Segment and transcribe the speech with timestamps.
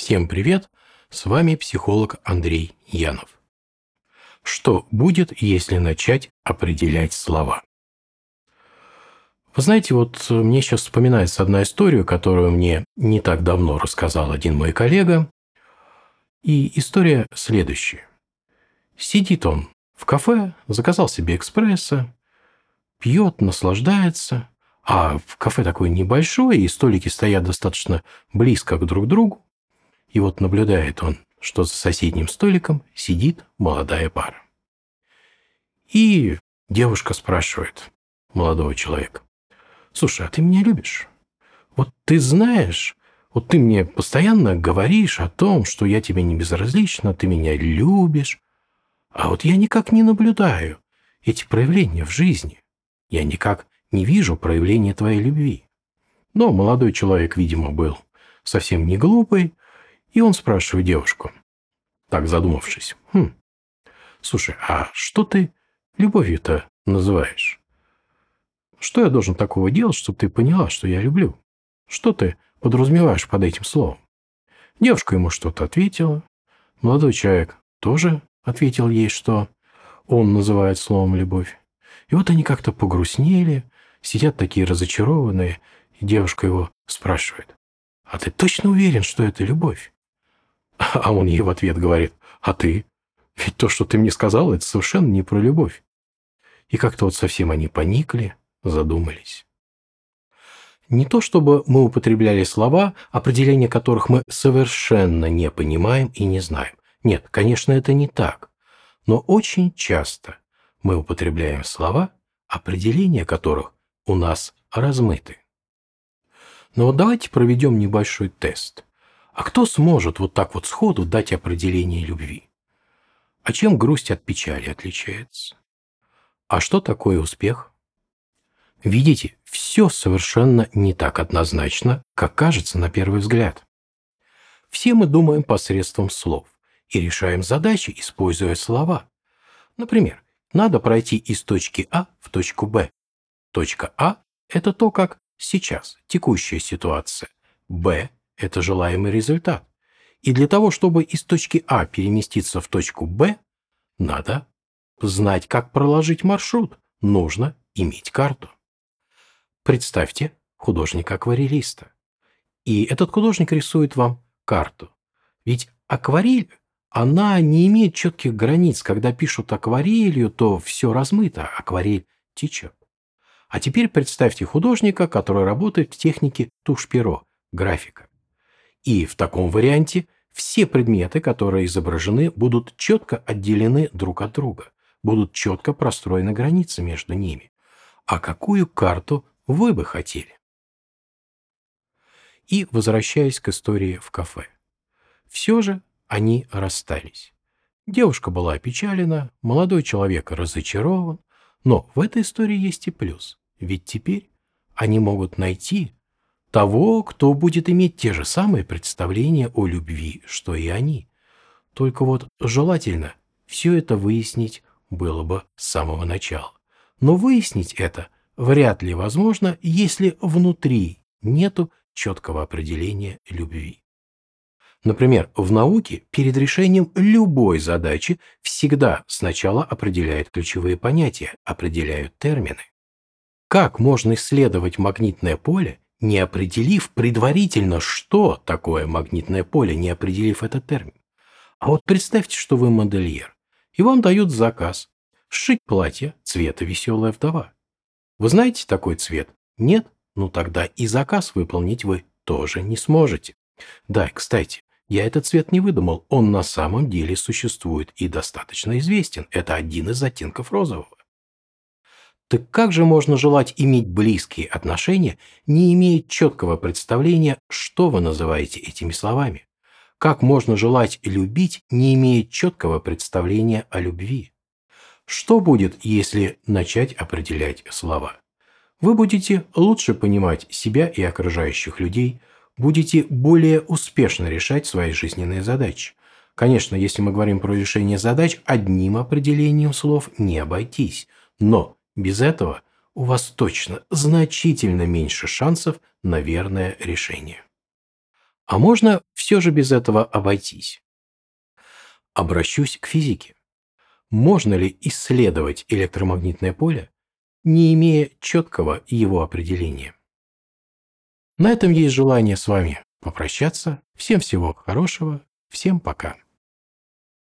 [0.00, 0.70] Всем привет!
[1.10, 3.38] С вами психолог Андрей Янов.
[4.42, 7.62] Что будет, если начать определять слова?
[9.54, 14.56] Вы знаете, вот мне сейчас вспоминается одна история, которую мне не так давно рассказал один
[14.56, 15.30] мой коллега.
[16.42, 18.08] И история следующая.
[18.96, 22.10] Сидит он в кафе, заказал себе экспресса,
[22.98, 24.48] пьет, наслаждается,
[24.82, 29.44] а в кафе такое небольшое, и столики стоят достаточно близко друг к другу.
[30.10, 34.42] И вот наблюдает он, что за соседним столиком сидит молодая пара.
[35.88, 37.90] И девушка спрашивает
[38.34, 39.22] молодого человека,
[39.92, 41.08] «Слушай, а ты меня любишь?
[41.76, 42.96] Вот ты знаешь,
[43.32, 48.40] вот ты мне постоянно говоришь о том, что я тебе не безразлична, ты меня любишь,
[49.10, 50.78] а вот я никак не наблюдаю
[51.22, 52.60] эти проявления в жизни.
[53.08, 55.64] Я никак не вижу проявления твоей любви».
[56.32, 57.98] Но молодой человек, видимо, был
[58.44, 59.52] совсем не глупый,
[60.12, 61.32] и он спрашивает девушку,
[62.08, 63.34] так задумавшись, «Хм,
[64.20, 65.52] слушай, а что ты
[65.96, 67.60] любовью-то называешь?
[68.78, 71.38] Что я должен такого делать, чтобы ты поняла, что я люблю?
[71.86, 73.98] Что ты подразумеваешь под этим словом?»
[74.80, 76.22] Девушка ему что-то ответила.
[76.80, 79.48] Молодой человек тоже ответил ей, что
[80.06, 81.56] он называет словом «любовь».
[82.08, 83.62] И вот они как-то погрустнели,
[84.00, 85.60] сидят такие разочарованные,
[86.00, 87.54] и девушка его спрашивает,
[88.04, 89.92] «А ты точно уверен, что это любовь?»
[90.80, 92.86] А он ей в ответ говорит, а ты?
[93.36, 95.82] Ведь то, что ты мне сказала, это совершенно не про любовь.
[96.68, 99.46] И как-то вот совсем они поникли, задумались.
[100.88, 106.74] Не то чтобы мы употребляли слова, определения которых мы совершенно не понимаем и не знаем.
[107.04, 108.50] Нет, конечно, это не так.
[109.06, 110.38] Но очень часто
[110.82, 112.10] мы употребляем слова,
[112.48, 113.74] определения которых
[114.06, 115.36] у нас размыты.
[116.74, 118.84] Но вот давайте проведем небольшой тест–
[119.32, 122.48] а кто сможет вот так вот сходу дать определение любви?
[123.42, 125.56] А чем грусть от печали отличается?
[126.48, 127.72] А что такое успех?
[128.82, 133.64] Видите, все совершенно не так однозначно, как кажется на первый взгляд.
[134.68, 136.48] Все мы думаем посредством слов
[136.88, 139.08] и решаем задачи, используя слова.
[139.76, 140.22] Например,
[140.52, 142.90] надо пройти из точки А в точку Б.
[143.52, 147.30] Точка А– это то, как сейчас, текущая ситуация.
[147.68, 148.10] Б
[148.40, 149.66] это желаемый результат.
[150.22, 153.36] И для того, чтобы из точки А переместиться в точку Б,
[153.98, 154.46] надо
[155.00, 156.78] знать, как проложить маршрут.
[157.00, 158.50] Нужно иметь карту.
[159.62, 161.92] Представьте художника-акварелиста.
[162.64, 164.90] И этот художник рисует вам карту.
[165.44, 166.50] Ведь акварель,
[166.90, 168.82] она не имеет четких границ.
[168.82, 172.74] Когда пишут акварелью, то все размыто, акварель течет.
[173.48, 178.09] А теперь представьте художника, который работает в технике тушь-перо, графика.
[178.84, 185.32] И в таком варианте все предметы, которые изображены, будут четко отделены друг от друга, будут
[185.32, 187.52] четко простроены границы между ними.
[188.06, 190.38] А какую карту вы бы хотели?
[192.46, 194.46] И возвращаясь к истории в кафе.
[195.28, 197.32] Все же они расстались.
[197.86, 201.20] Девушка была опечалена, молодой человек разочарован,
[201.64, 204.30] но в этой истории есть и плюс, ведь теперь
[204.74, 205.92] они могут найти
[206.50, 211.08] того, кто будет иметь те же самые представления о любви, что и они.
[211.74, 213.14] Только вот желательно
[213.46, 216.52] все это выяснить было бы с самого начала.
[217.00, 223.82] Но выяснить это вряд ли возможно, если внутри нету четкого определения любви.
[224.82, 232.62] Например, в науке перед решением любой задачи всегда сначала определяют ключевые понятия, определяют термины.
[233.48, 240.66] Как можно исследовать магнитное поле, не определив предварительно, что такое магнитное поле, не определив этот
[240.66, 240.94] термин.
[241.58, 243.36] А вот представьте, что вы модельер,
[243.72, 244.88] и вам дают заказ
[245.28, 247.52] сшить платье цвета «Веселая вдова».
[248.18, 249.28] Вы знаете такой цвет?
[249.56, 249.86] Нет?
[250.14, 253.36] Ну тогда и заказ выполнить вы тоже не сможете.
[253.88, 259.28] Да, кстати, я этот цвет не выдумал, он на самом деле существует и достаточно известен.
[259.30, 260.88] Это один из оттенков розового.
[262.30, 265.18] Так как же можно желать иметь близкие отношения,
[265.48, 269.48] не имея четкого представления, что вы называете этими словами?
[269.98, 274.30] Как можно желать любить, не имея четкого представления о любви?
[275.06, 278.12] Что будет, если начать определять слова?
[278.80, 282.20] Вы будете лучше понимать себя и окружающих людей,
[282.56, 285.94] будете более успешно решать свои жизненные задачи.
[286.36, 291.08] Конечно, если мы говорим про решение задач, одним определением слов не обойтись,
[291.40, 292.62] но без этого
[292.94, 297.42] у вас точно значительно меньше шансов на верное решение.
[298.46, 300.82] А можно все же без этого обойтись?
[302.14, 303.34] Обращусь к физике.
[304.10, 306.90] Можно ли исследовать электромагнитное поле,
[307.44, 309.94] не имея четкого его определения?
[311.38, 313.82] На этом есть желание с вами попрощаться.
[313.94, 315.22] Всем всего хорошего.
[315.48, 316.16] Всем пока.